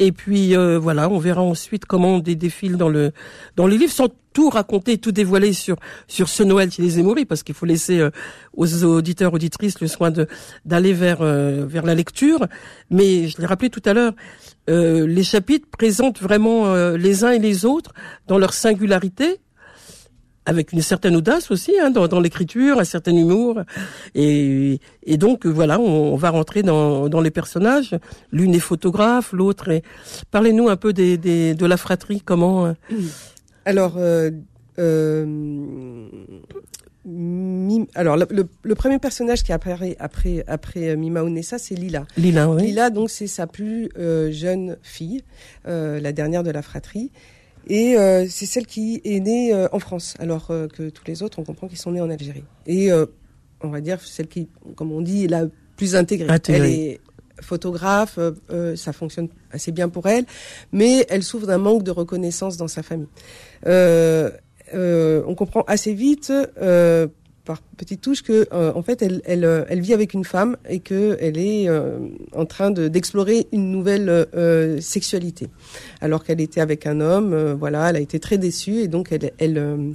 [0.00, 3.12] Et puis euh, voilà, on verra ensuite comment on dé- défile dans le
[3.56, 7.24] dans les livres sans tout raconter, tout dévoiler sur sur ce Noël chez les Émouris,
[7.26, 8.10] parce qu'il faut laisser euh,
[8.56, 10.26] aux auditeurs auditrices le soin de
[10.64, 12.46] d'aller vers euh, vers la lecture.
[12.90, 14.12] Mais je l'ai rappelé tout à l'heure,
[14.70, 17.92] euh, les chapitres présentent vraiment les uns et les autres
[18.26, 19.38] dans leur singularité
[20.50, 23.60] avec une certaine audace aussi hein, dans, dans l'écriture, un certain humour,
[24.14, 27.92] et, et donc voilà, on, on va rentrer dans, dans les personnages.
[28.32, 29.82] L'une est photographe, l'autre est.
[30.30, 32.72] Parlez-nous un peu des, des, de la fratrie, comment euh,
[33.66, 34.30] Alors, euh,
[34.78, 35.26] euh,
[37.04, 41.74] Mim- alors le, le- le premier personnage qui apparaît après après euh, Mima Onessa, c'est
[41.74, 42.04] Lila.
[42.16, 42.62] Lila, oui.
[42.68, 45.22] Lila, donc, c'est sa plus euh, jeune fille,
[45.66, 47.10] euh, la dernière de la fratrie.
[47.68, 51.22] Et euh, c'est celle qui est née euh, en France, alors euh, que tous les
[51.22, 52.44] autres, on comprend qu'ils sont nés en Algérie.
[52.66, 53.06] Et euh,
[53.60, 56.30] on va dire celle qui, comme on dit, est la plus intégrée.
[56.30, 56.60] Intégrée.
[56.60, 57.00] Elle est
[57.40, 60.24] photographe, euh, euh, ça fonctionne assez bien pour elle,
[60.72, 63.08] mais elle souffre d'un manque de reconnaissance dans sa famille.
[63.66, 64.30] Euh,
[64.74, 67.06] euh, on comprend assez vite euh,
[67.48, 70.56] par petites touches que euh, en fait elle, elle, euh, elle vit avec une femme
[70.68, 71.98] et que elle est euh,
[72.42, 75.46] en train de- d'explorer une nouvelle euh, sexualité.
[76.04, 79.04] Alors qu'elle était avec un homme euh, voilà elle a été très déçue et donc
[79.12, 79.92] elle elle euh,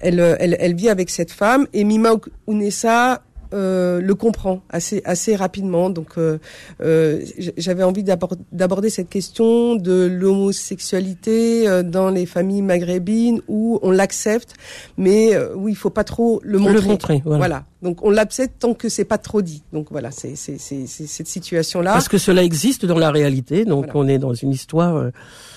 [0.00, 2.12] elle, elle, elle vit avec cette femme et Mima
[2.46, 3.22] Ounessa
[3.54, 6.38] euh, le comprend assez assez rapidement donc euh,
[6.82, 7.20] euh,
[7.56, 13.90] j'avais envie d'abord- d'aborder cette question de l'homosexualité euh, dans les familles maghrébines où on
[13.90, 14.54] l'accepte
[14.96, 17.38] mais où il faut pas trop le montrer Le montrer, voilà.
[17.38, 17.64] voilà.
[17.80, 19.62] Donc on l'accepte tant que c'est pas trop dit.
[19.72, 21.92] Donc voilà, c'est c'est c'est c'est cette situation là.
[21.92, 24.00] Parce que cela existe dans la réalité, donc Voilà.
[24.00, 25.10] on est dans une histoire euh,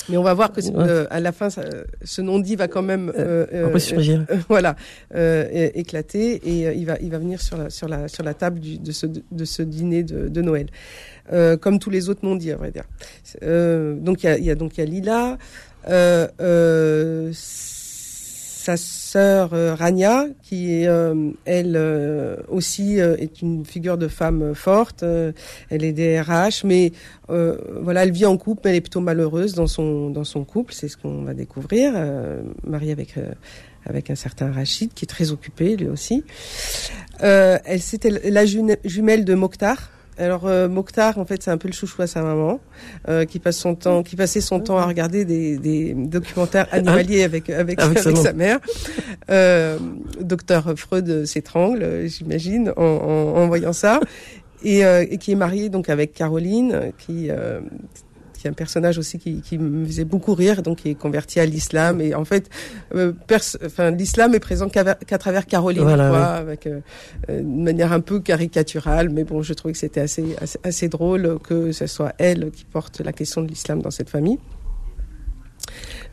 [0.08, 0.72] Mais on va voir que Ouais.
[0.78, 1.64] euh, à la fin, ça,
[2.04, 4.26] ce non dit va quand même euh, euh, ressurgir.
[4.50, 4.76] voilà
[5.16, 8.60] euh, éclater et il va il va venir sur la sur la sur la table
[8.60, 10.68] du, de ce de ce dîner de, de Noël.
[11.34, 12.84] Euh, comme tous les autres non dits à vrai dire.
[13.42, 15.38] Euh, donc il y a, y a donc il y a Lila,
[15.90, 18.76] euh, euh, sa
[19.12, 25.04] sœur euh, Rania qui est euh, elle euh, aussi est une figure de femme forte.
[25.04, 26.92] elle est DRH, mais
[27.28, 30.74] voilà, elle vit en couple, mais elle est plutôt malheureuse dans son dans son couple.
[30.74, 31.94] C'est ce qu'on va découvrir.
[32.64, 33.16] Mariée avec
[33.86, 36.24] avec un certain Rachid qui est très occupé lui aussi.
[37.20, 39.90] Elle c'était la jumelle de Mokhtar.
[40.18, 42.60] Alors euh, Mokhtar, en fait, c'est un peu le chouchou à sa maman,
[43.08, 47.24] euh, qui passe son temps, qui passait son temps à regarder des, des documentaires animaliers
[47.24, 48.60] avec avec, Avec avec, sa mère.
[49.30, 49.78] Euh,
[50.20, 54.00] Docteur Freud s'étrangle, euh, j'imagine, en, en, en voyant ça,
[54.64, 57.62] et, euh, et qui est marié donc avec Caroline, euh, qui euh,
[58.42, 61.40] qui est un personnage aussi qui, qui me faisait beaucoup rire, donc qui est converti
[61.40, 62.02] à l'islam.
[62.02, 62.50] Et en fait,
[62.96, 63.14] euh,
[63.66, 66.26] enfin, l'islam est présent qu'à travers Caroline, Voilà, quoi, ouais.
[66.40, 66.80] avec euh,
[67.30, 69.10] euh, une manière un peu caricaturale.
[69.10, 72.66] Mais bon, je trouvais que c'était assez, assez, assez drôle que ce soit elle qui
[72.66, 74.40] porte la question de l'islam dans cette famille.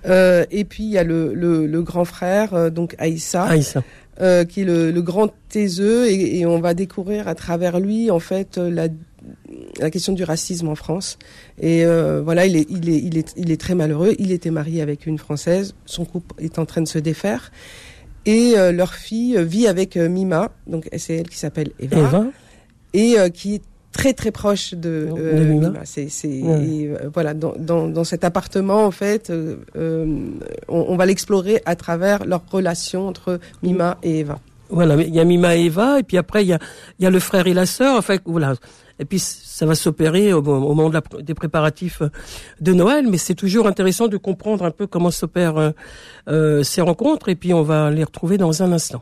[0.06, 3.82] Euh, et puis il y a le, le, le grand frère, euh, donc Aïssa, Aïssa.
[4.20, 8.10] euh, qui est le, le grand taiseux et, et on va découvrir à travers lui
[8.10, 8.86] en fait euh, la,
[9.78, 11.18] la question du racisme en France.
[11.60, 14.14] Et euh, voilà, il est, il, est, il, est, il est très malheureux.
[14.18, 15.74] Il était marié avec une Française.
[15.86, 17.50] Son couple est en train de se défaire.
[18.26, 22.26] Et euh, leur fille vit avec euh, Mima, donc c'est elle qui s'appelle Eva, Eva.
[22.92, 25.68] et qui est très très proche de, De Mima.
[25.68, 25.80] Mima.
[25.84, 26.66] C'est, c'est, Ouais.
[26.66, 29.32] et, voilà, dans, dans, dans cet appartement en fait,
[29.76, 30.30] on,
[30.68, 34.38] on va l'explorer à travers leur relation entre Mima et Eva.
[34.70, 36.58] Voilà, il y a Mima et Eva, et puis après il y a,
[36.98, 37.96] il y a le frère et la sœur.
[37.96, 38.54] Enfin, voilà.
[38.98, 42.10] Et puis ça va s'opérer au, moment des préparatifs euh,
[42.60, 45.70] de Noël, mais c'est toujours intéressant de comprendre un peu comment s'opèrent euh,
[46.28, 49.00] euh, ces rencontres, et puis on va les retrouver dans un instant.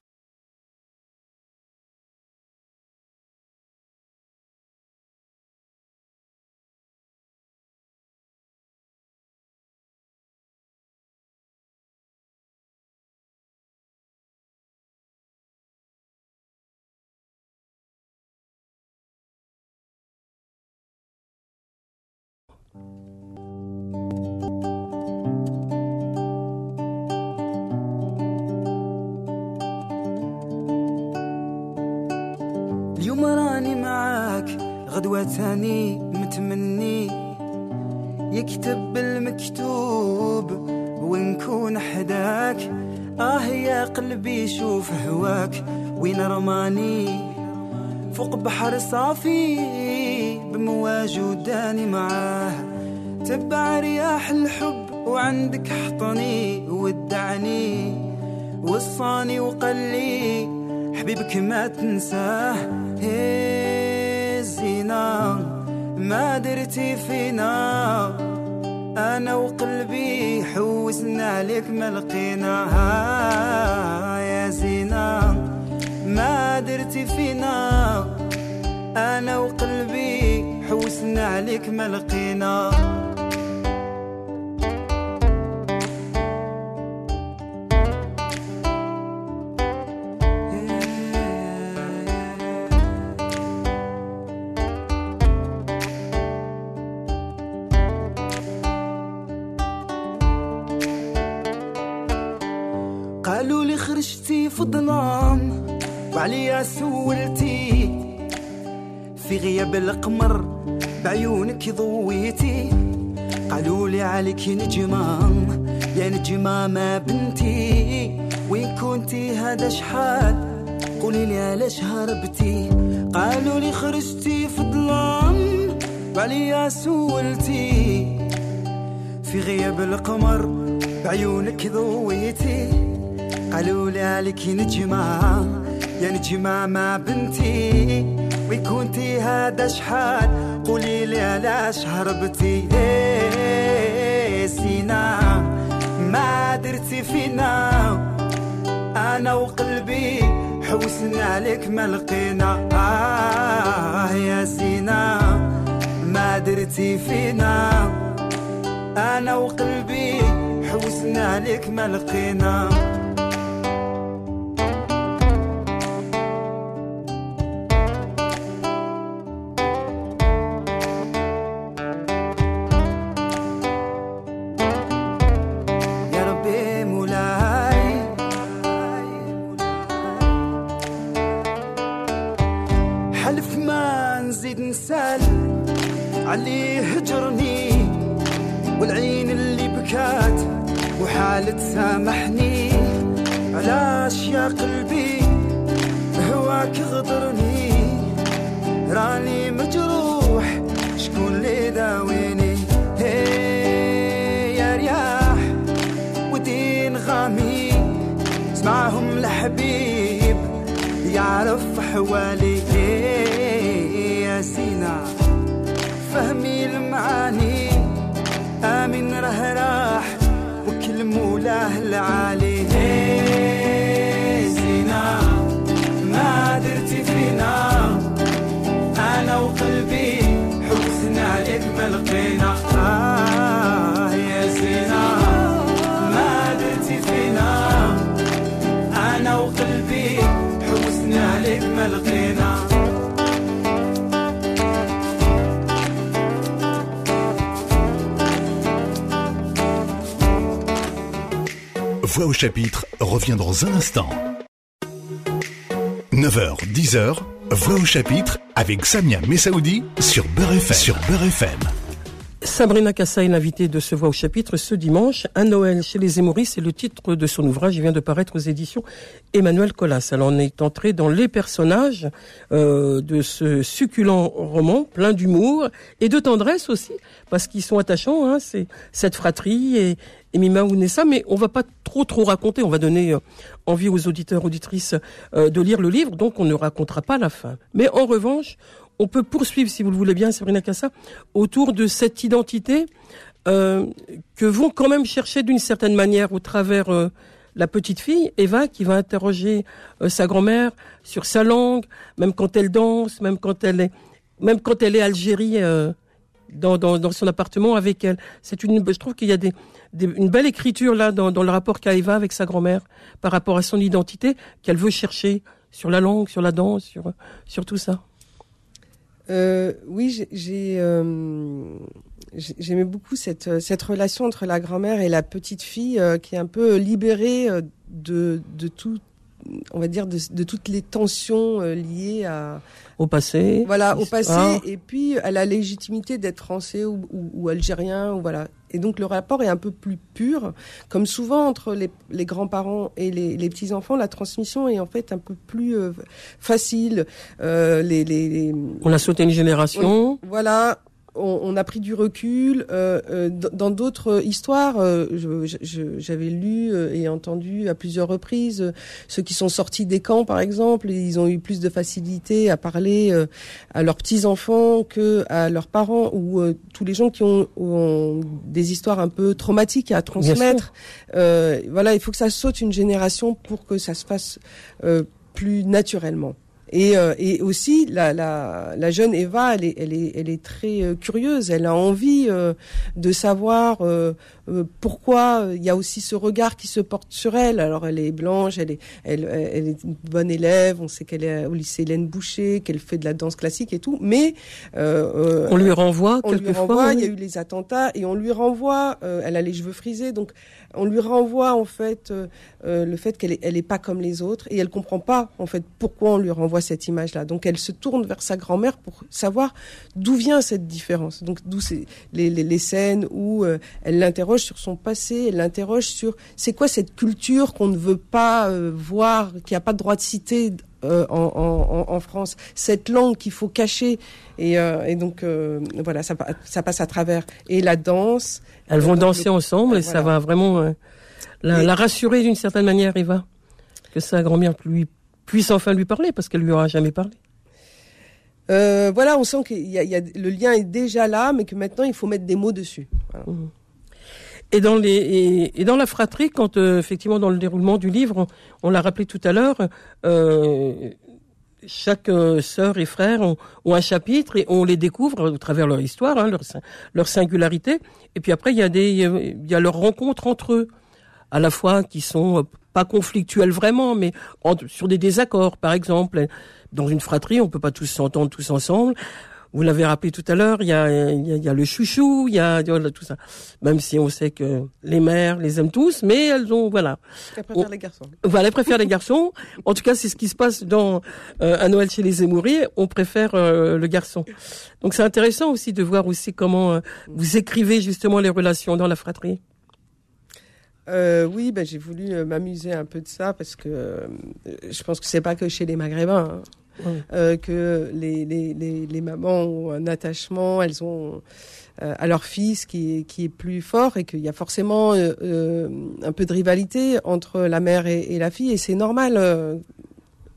[61.67, 62.57] ما تنساه.
[63.01, 65.35] هي الزينة
[65.97, 68.07] ما درتي فينا.
[68.99, 72.89] أنا وقلبي حوسنا عليك ما لقيناها
[74.19, 75.21] يا زينة
[76.07, 77.99] ما درتي فينا.
[78.97, 82.71] أنا وقلبي حوسنا عليك ما لقينا.
[106.27, 107.91] وعليا سولتي.
[109.17, 110.45] في غياب القمر
[111.05, 112.71] بعيونك ضويتي.
[113.51, 115.31] قالوا لي عليك نجمة
[115.97, 118.21] يا نجمة ما بنتي.
[118.51, 120.35] وين كنتي هذا شحال؟
[121.03, 122.71] قولي لي علاش هربتي؟
[123.15, 125.37] قالوا لي خرجتي في الظلام
[126.17, 128.19] وعليا سولتي.
[129.23, 130.47] في غياب القمر
[131.05, 132.69] بعيونك ضويتي.
[133.53, 135.66] قالوا لي عليك نجمة
[136.01, 138.07] يا نجمة ما بنتي
[138.51, 140.29] وين كنتي هذا شحال؟
[140.67, 145.21] قولي لي علاش هربتي إيه سينا
[145.99, 147.71] ما درتي فينا.
[148.97, 150.21] أنا وقلبي
[150.63, 152.69] حوسنا عليك ما لقينا.
[152.73, 155.21] آه يا سينا
[156.05, 157.71] ما درتي فينا.
[158.97, 160.21] أنا وقلبي
[160.71, 162.69] حوسنا عليك ما لقينا.
[216.47, 217.71] فهمي المعاني
[218.65, 220.07] آمن راه راح
[220.69, 222.46] وكل مولاه العالي.
[252.17, 254.09] Voix au chapitre revient dans un instant.
[256.15, 257.19] 9h, 10h,
[257.51, 260.77] Voix au chapitre avec Samia Messaoudi sur Beurre FM.
[260.79, 261.59] Sur Beurre FM.
[262.47, 265.27] Sabrina Kassa est l'invitée de ce Voix au chapitre ce dimanche.
[265.35, 267.77] Un Noël chez les Émouris, c'est le titre de son ouvrage.
[267.77, 268.85] Il vient de paraître aux éditions
[269.35, 270.11] Emmanuel Collas.
[270.13, 272.09] Alors on est entré dans les personnages
[272.53, 275.69] euh, de ce succulent roman, plein d'humour
[276.01, 276.93] et de tendresse aussi,
[277.31, 278.31] parce qu'ils sont attachants.
[278.31, 279.97] Hein, c'est cette fratrie et,
[280.33, 281.05] et Mima Ounessa.
[281.05, 282.63] Mais on va pas trop trop raconter.
[282.63, 283.19] On va donner euh,
[283.67, 284.95] envie aux auditeurs auditrices
[285.35, 287.59] euh, de lire le livre, donc on ne racontera pas la fin.
[287.75, 288.57] Mais en revanche,
[288.99, 290.91] on peut poursuivre, si vous le voulez bien, Sabrina Cassa,
[291.35, 292.87] autour de cette identité
[293.49, 293.87] euh,
[294.35, 297.11] que vont quand même chercher d'une certaine manière au travers euh,
[297.55, 299.65] la petite fille, Eva, qui va interroger
[300.03, 300.73] euh, sa grand-mère
[301.05, 301.85] sur sa langue,
[302.19, 303.91] même quand elle danse, même quand elle est,
[304.41, 305.59] même quand elle est Algérie
[306.53, 308.19] dans, son appartement avec elle.
[308.43, 309.39] C'est une, je trouve qu'il y a
[310.01, 312.83] une belle écriture là dans, le rapport qu'a Eva avec sa grand-mère
[313.21, 316.93] par rapport à son identité qu'elle veut chercher sur la langue, sur la danse,
[317.47, 318.01] sur tout ça.
[319.31, 321.79] Euh, oui, j'ai- euh,
[322.35, 326.35] j'ai- j'aimais beaucoup cette, cette relation entre la grand-mère et la petite fille euh, qui
[326.35, 328.99] est un peu libérée euh, de, de tout,
[329.73, 332.61] on va dire, de, de toutes les tensions euh, liées à,
[332.99, 333.65] Au passé.
[333.67, 334.33] voilà, au passé,
[334.65, 338.49] et puis à la légitimité d'être français ou, ou, ou algérien, ou voilà.
[338.77, 340.53] Et donc le rapport est un peu plus pur,
[340.91, 345.13] comme souvent entre les, les grands-parents et les, les petits-enfants, la transmission est en fait
[345.13, 345.93] un peu plus euh,
[346.41, 347.07] facile.
[347.41, 350.19] Euh, les, les, les- On a sauté une génération.
[350.23, 350.79] voilà,
[351.17, 352.67] on, on a pris du recul.
[352.71, 355.07] euh, euh, dans d'autres histoires, euh,
[355.99, 358.73] j'avais lu et entendu à plusieurs reprises
[359.09, 362.57] ceux qui sont sortis des camps, par exemple, ils ont eu plus de facilité à
[362.57, 363.27] parler euh,
[363.75, 367.49] à leurs petits enfants que à leurs parents ou euh, tous les gens qui ont,
[367.57, 370.73] ont des histoires un peu traumatiques à transmettre.
[371.15, 374.39] Euh, voilà, il faut que ça saute une génération pour que ça se fasse
[374.85, 375.03] euh,
[375.35, 376.35] plus naturellement.
[376.73, 380.43] Et, euh, et aussi, la, la, la jeune Eva, elle est, elle est, elle est
[380.43, 381.51] très euh, curieuse.
[381.51, 382.55] Elle a envie euh,
[382.97, 384.15] de savoir euh,
[384.49, 387.61] euh, pourquoi il y a aussi ce regard qui se porte sur elle.
[387.61, 390.81] Alors, elle est blanche, elle est, elle, elle est une bonne élève.
[390.81, 393.79] On sait qu'elle est au lycée Hélène Boucher, qu'elle fait de la danse classique et
[393.79, 393.99] tout.
[394.01, 394.35] Mais
[394.75, 396.89] On lui renvoie quelquefois.
[396.89, 396.95] oui.
[396.95, 399.73] il y a eu les attentats et on lui renvoie, euh, elle a les cheveux
[399.73, 400.33] frisés, donc
[400.75, 402.27] on lui renvoie en fait euh,
[402.65, 405.31] euh, le fait qu'elle est, elle est pas comme les autres et elle comprend pas
[405.39, 407.25] en fait pourquoi on lui renvoie cette image-là.
[407.25, 409.55] Donc elle se tourne vers sa grand-mère pour savoir
[409.95, 411.23] d'où vient cette différence.
[411.23, 411.61] Donc d'où
[412.13, 416.53] les, les, les scènes où euh, elle l'interroge sur son passé, elle l'interroge sur c'est
[416.53, 420.01] quoi cette culture qu'on ne veut pas euh, voir, qui a pas de droit de
[420.01, 420.53] citer
[420.85, 421.33] euh, en,
[421.89, 423.99] en- en France, cette langue qu'il faut cacher.
[424.39, 427.25] Et, euh, et donc, euh, voilà, ça, pa- ça passe à travers.
[427.49, 428.43] Et la danse.
[428.69, 429.99] Elles vont Donc, danser le- ensemble et voilà.
[429.99, 430.73] ça va vraiment euh,
[431.43, 433.25] la, Et- la rassurer d'une certaine manière, Eva,
[433.95, 434.87] que sa grand-mère lui
[435.25, 437.13] puisse enfin lui parler parce qu'elle lui aura jamais parlé.
[438.51, 441.45] Euh, voilà, on sent que y a, y a, le lien est déjà là, mais
[441.45, 442.87] que maintenant, il faut mettre des mots dessus.
[443.13, 443.27] Voilà.
[444.53, 447.91] Et dans les et, et dans la fratrie, quand euh, effectivement dans le déroulement du
[447.91, 448.29] livre,
[448.63, 449.57] on, on l'a rappelé tout à l'heure,
[450.05, 450.73] euh,
[451.67, 455.81] chaque euh, sœur et frère ont, un chapitre et on les découvre au travers leur
[455.81, 456.61] histoire, hein, leur sin-
[456.95, 457.81] leur singularité.
[458.15, 460.69] Et puis après, il y a des il y a leurs rencontres entre eux,
[461.31, 462.43] à la fois qui sont euh,
[462.73, 464.13] pas conflictuelles vraiment, mais
[464.69, 466.27] sur des désaccords, par exemple.
[466.73, 468.95] Dans une fratrie, on peut pas tous s'entendre tous ensemble.
[469.57, 472.27] Vous l'avez rappelé tout à l'heure, il y a, y, a, y a le chouchou,
[472.29, 473.17] il y a voilà, tout ça.
[473.63, 476.99] Même si on sait que les mères les aiment tous, mais elles ont voilà.
[477.37, 478.05] Elle préfère On- les garçons.
[478.23, 479.33] Voilà, elles préfèrent les garçons.
[479.65, 481.01] En tout cas, c'est ce qui se passe dans
[481.43, 482.67] euh, un Noël chez les Émouriers.
[482.77, 484.25] On préfère euh, le garçon.
[484.83, 488.87] Donc c'est intéressant aussi de voir aussi comment euh, vous écrivez justement les relations dans
[488.89, 489.41] la fratrie.
[490.89, 494.07] Euh, oui, ben, j'ai voulu euh, m'amuser un peu de ça parce que euh,
[494.71, 496.29] je pense que c'est pas que chez les Maghrébins.
[496.31, 496.43] hein.
[496.85, 496.93] Oui.
[497.13, 501.23] Euh, que les, les, les, les mamans ont un attachement, elles ont
[501.83, 504.95] euh, à leur fils qui est, qui est plus fort et qu'il y a forcément
[504.95, 505.69] euh,
[506.03, 509.61] un peu de rivalité entre la mère et, et la fille et c'est normal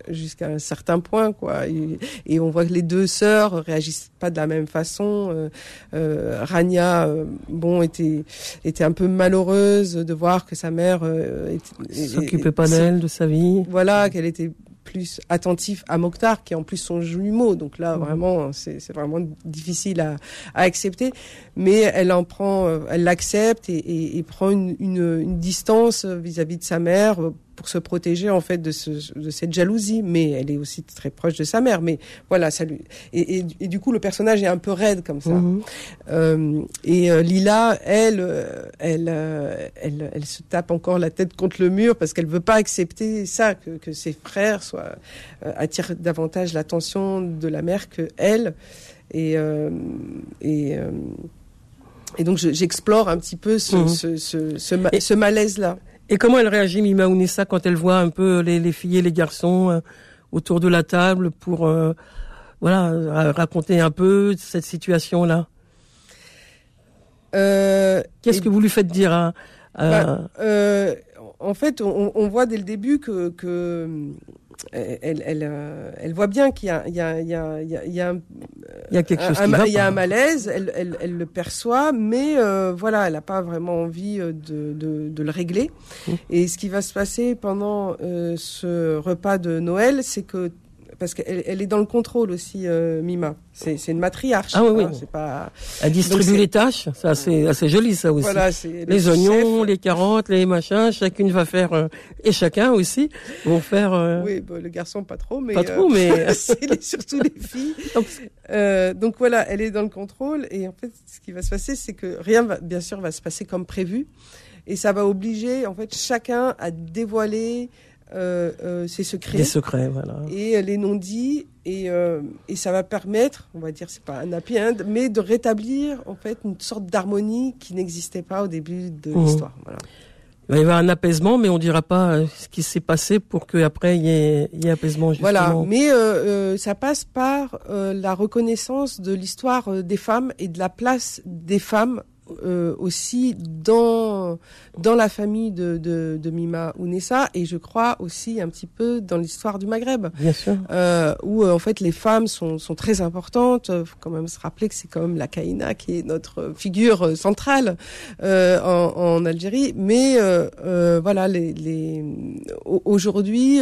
[0.10, 4.30] jusqu'à un certain point quoi et, et on voit que les deux sœurs réagissent pas
[4.30, 5.50] de la même façon euh,
[5.94, 8.24] euh, Rania euh, bon était
[8.66, 11.02] était un peu malheureuse de voir que sa mère
[11.92, 13.64] S'occupait pas d'elle, de sa vie.
[13.70, 14.52] voilà, qu'elle était
[14.92, 17.56] plus attentive à Mokhtar, qui est en plus son jumeau.
[17.56, 18.04] Donc là, Mhm.
[18.06, 20.16] vraiment, c'est vraiment difficile à,
[20.56, 21.12] à accepter.
[21.56, 26.06] Mais elle en prend, euh, elle l'accepte et, et, et prend une, une, une distance
[26.06, 30.02] vis-à-vis de sa mère euh, pour se protéger en fait de, ce, de cette jalousie.
[30.02, 31.82] Mais elle est aussi très proche de sa mère.
[31.82, 32.80] Mais voilà, ça lui.
[33.12, 35.32] Et, et, et du coup, le personnage est un peu raide comme ça.
[35.32, 35.62] Mhm.
[36.10, 39.10] Euh, et euh, Lila, elle, euh, elle,
[39.76, 43.26] elle, elle se tape encore la tête contre le mur parce qu'elle veut pas accepter
[43.26, 44.96] ça, que, que ses frères soient
[45.42, 48.54] attirent davantage l'attention de la mère que elle.
[49.12, 49.36] Et
[50.42, 50.78] et
[52.18, 53.88] et donc je- j'explore un petit peu ce, Mhm.
[53.88, 55.78] ce, ce, ce, ma- Et- ce malaise là.
[56.10, 59.02] Et comment elle réagit, Mima Ounessa, quand elle voit un peu les, les filles et
[59.02, 59.80] les garçons euh,
[60.32, 61.94] autour de la table pour euh,
[62.62, 65.48] voilà ra- raconter un peu cette situation-là?
[67.36, 69.34] Euh, Qu'est-ce que vous lui faites dire à,
[69.76, 70.96] à- Bah, euh,
[71.40, 73.88] en fait, on, on voit dès le début que, que
[74.72, 76.94] elle, elle, euh, elle voit bien qu'il y a, un,
[79.04, 83.08] quelque chose il y a un malaise, elle, elle, elle le perçoit, mais euh, voilà,
[83.08, 85.72] elle n'a pas vraiment envie euh, de, de, de le régler.
[86.08, 86.12] Mmh.
[86.30, 90.52] Et ce qui va se passer pendant euh, ce repas de Noël, c'est que
[91.00, 93.36] parce qu'elle elle est dans le contrôle aussi, euh, Mima.
[93.54, 94.52] C'est c'est une matriarche.
[94.56, 94.84] Ah oui, oui.
[94.84, 95.52] hein, c'est pas.
[95.82, 98.24] Elle distribue les tâches, c'est assez, assez joli ça aussi.
[98.24, 98.50] Voilà,
[98.88, 99.68] les oignons, chef.
[99.68, 101.88] les carottes, les machins, chacune va faire euh,
[102.24, 103.10] et chacun aussi
[103.46, 106.84] vont faire euh, Oui, bon, le garçon pas trop, mais pas euh, trop, mais c'est
[106.84, 107.76] surtout les filles.
[108.52, 111.52] Euh, donc voilà, elle est dans le contrôle et en fait, ce qui va se
[111.52, 114.08] passer, c'est que rien, va, bien sûr, va se passer comme prévu
[114.66, 117.70] et ça va obliger en fait chacun à dévoiler
[118.14, 120.18] euh, euh, ses secrets des secrets, voilà.
[120.32, 124.20] et euh, les non-dits et, euh, et ça va permettre, on va dire, c'est pas
[124.20, 128.48] un happy end, mais de rétablir en fait une sorte d'harmonie qui n'existait pas au
[128.48, 129.24] début de Mhm.
[129.26, 129.54] l'histoire.
[129.64, 129.78] Voilà.
[130.50, 133.20] il va y avoir un apaisement, mais on dira pas euh, ce qui s'est passé
[133.20, 135.14] pour qu'après il y ait, il y ait apaisement.
[135.14, 135.30] Justement.
[135.32, 140.34] Voilà, mais euh, euh, ça passe par euh, la reconnaissance de l'histoire euh, des femmes
[140.40, 142.02] et de la place des femmes
[142.44, 144.38] euh, aussi dans
[144.78, 149.02] dans la famille de, de, de Mima Ounessa et je crois aussi un petit peu
[149.02, 150.56] dans l'histoire du Maghreb Bien sûr.
[150.72, 153.70] euh, où euh, en fait les femmes sont, sont très importantes.
[153.74, 156.54] Il faut quand même se rappeler que c'est quand même la Kaïna qui est notre
[156.56, 157.78] figure centrale
[158.24, 159.74] euh, en, en Algérie.
[159.76, 160.18] Mais
[161.02, 162.04] voilà, les, les
[162.66, 163.60] au- aujourd'hui,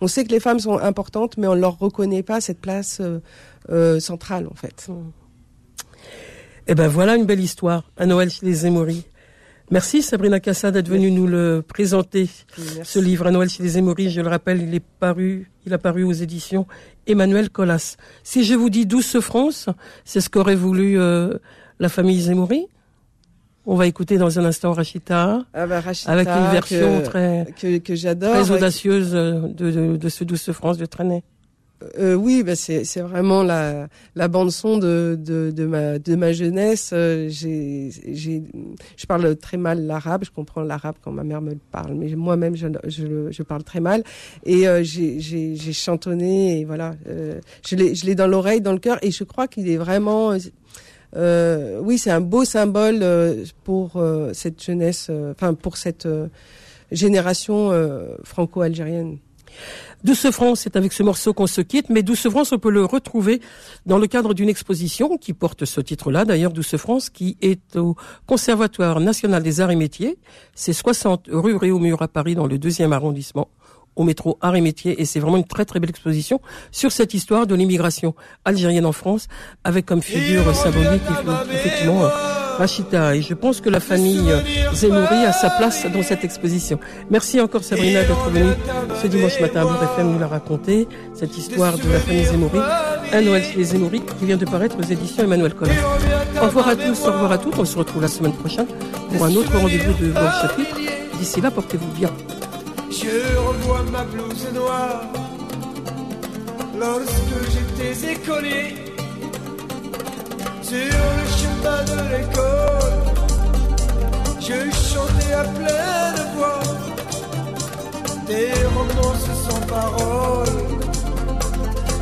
[0.00, 3.00] on sait que les femmes sont importantes, mais on leur reconnaît pas cette place
[3.98, 4.88] centrale en fait.
[6.66, 7.84] Eh ben voilà une belle histoire.
[7.98, 9.04] Un Noël chez les Émoris.
[9.70, 12.28] Merci Sabrina Cassa d'être venue nous le présenter.
[12.82, 15.78] Ce livre, Un Noël chez les Émoris, je le rappelle, il est paru, il a
[15.78, 16.66] paru aux éditions
[17.06, 17.96] Emmanuel Collas.
[18.22, 19.68] Si je vous dis Douce France,
[20.04, 21.34] c'est ce qu'aurait voulu euh,
[21.80, 22.66] la famille Zemmouri.
[23.66, 27.46] On va écouter dans un instant Rachita Ah bah, Rachida, avec une version que, très
[27.58, 28.32] que, que j'adore.
[28.34, 31.22] très audacieuse euh, de, de, de ce Douce France de Trenet.
[31.98, 36.32] Euh, oui, bah c'est vraiment la la bande son de de de ma de ma
[36.32, 36.90] jeunesse.
[36.92, 38.42] Euh, j'ai j'ai
[38.96, 40.24] je parle très mal l'arabe.
[40.24, 43.64] Je comprends l'arabe quand ma mère me le parle, mais moi-même je je je parle
[43.64, 44.02] très mal.
[44.44, 46.94] Et euh, j'ai chantonné et voilà.
[47.08, 49.76] euh, je l'ai je l'ai dans l'oreille, dans le cœur et je crois qu'il est
[49.76, 50.38] vraiment euh,
[51.16, 53.04] euh, oui, c'est un beau symbole
[53.62, 56.08] pour cette jeunesse, enfin pour cette
[56.90, 57.70] génération
[58.24, 59.18] franco-algérienne.
[60.04, 62.84] Douce France, c'est avec ce morceau qu'on se quitte, mais Douce France, on peut le
[62.84, 63.40] retrouver
[63.86, 67.96] dans le cadre d'une exposition qui porte ce titre-là, d'ailleurs, Douce France, qui est au
[68.26, 70.18] Conservatoire national des arts et métiers.
[70.54, 73.48] C'est 60 rue Réaumur à Paris, dans le deuxième arrondissement,
[73.96, 76.38] au métro Arts et métiers, et c'est vraiment une très très belle exposition
[76.70, 79.28] sur cette histoire de l'immigration algérienne en France,
[79.64, 81.02] avec comme figure symbolique,
[81.50, 82.10] effectivement,
[82.58, 83.14] Rachida.
[83.14, 84.32] Et je pense que la famille
[84.72, 86.78] Zemmouri a sa place dans cette exposition.
[87.10, 88.52] Merci encore Sabrina d'être venue
[89.00, 92.60] ce dimanche matin à Beurre FM nous l'a raconté, cette histoire de la famille Zemmouri,
[93.12, 95.74] un Noël chez les Zemmouri qui vient de paraître aux éditions Emmanuel Collas.
[96.40, 98.66] Au revoir à tous, au revoir à toutes, on se retrouve la semaine prochaine
[99.12, 100.76] pour un autre rendez-vous de Vol Chapitre.
[101.18, 102.10] D'ici là, portez-vous bien.
[102.90, 105.02] Je revois ma blouse noire
[106.78, 108.74] lorsque j'étais écolier
[110.62, 112.98] sur le de l'école.
[114.40, 114.58] Je
[114.90, 116.60] chantais à pleine voix
[118.26, 120.56] des romances sans parole,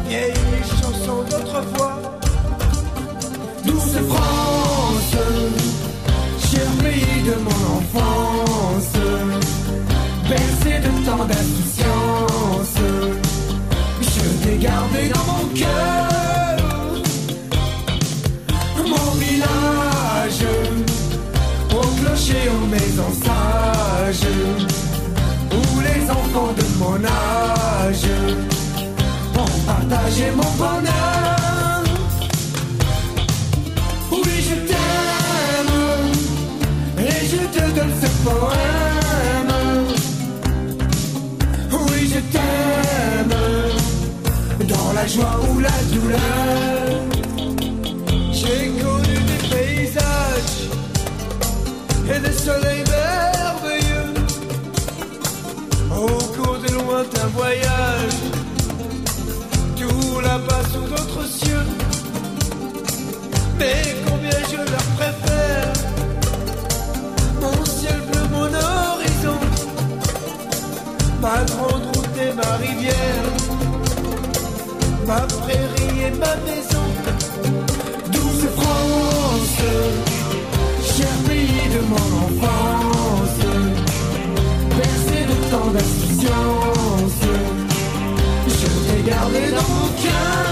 [0.08, 1.98] vieilles chansons d'autrefois.
[3.64, 5.16] Douce France,
[6.50, 8.92] cher pays de mon enfance
[10.28, 12.78] bercé de tant d'insouciance.
[14.00, 15.91] Je t'ai gardé dans mon cœur,
[30.12, 30.81] partagé mon bonheur.
[71.32, 73.26] Ma grande route et ma rivière,
[75.06, 76.86] ma prairie et ma maison.
[78.12, 79.62] Douce France,
[80.94, 83.42] cher pays de mon enfance,
[84.78, 87.22] bercé de tant d'insouciance,
[88.58, 90.51] je t'ai gardé dans mon cœur.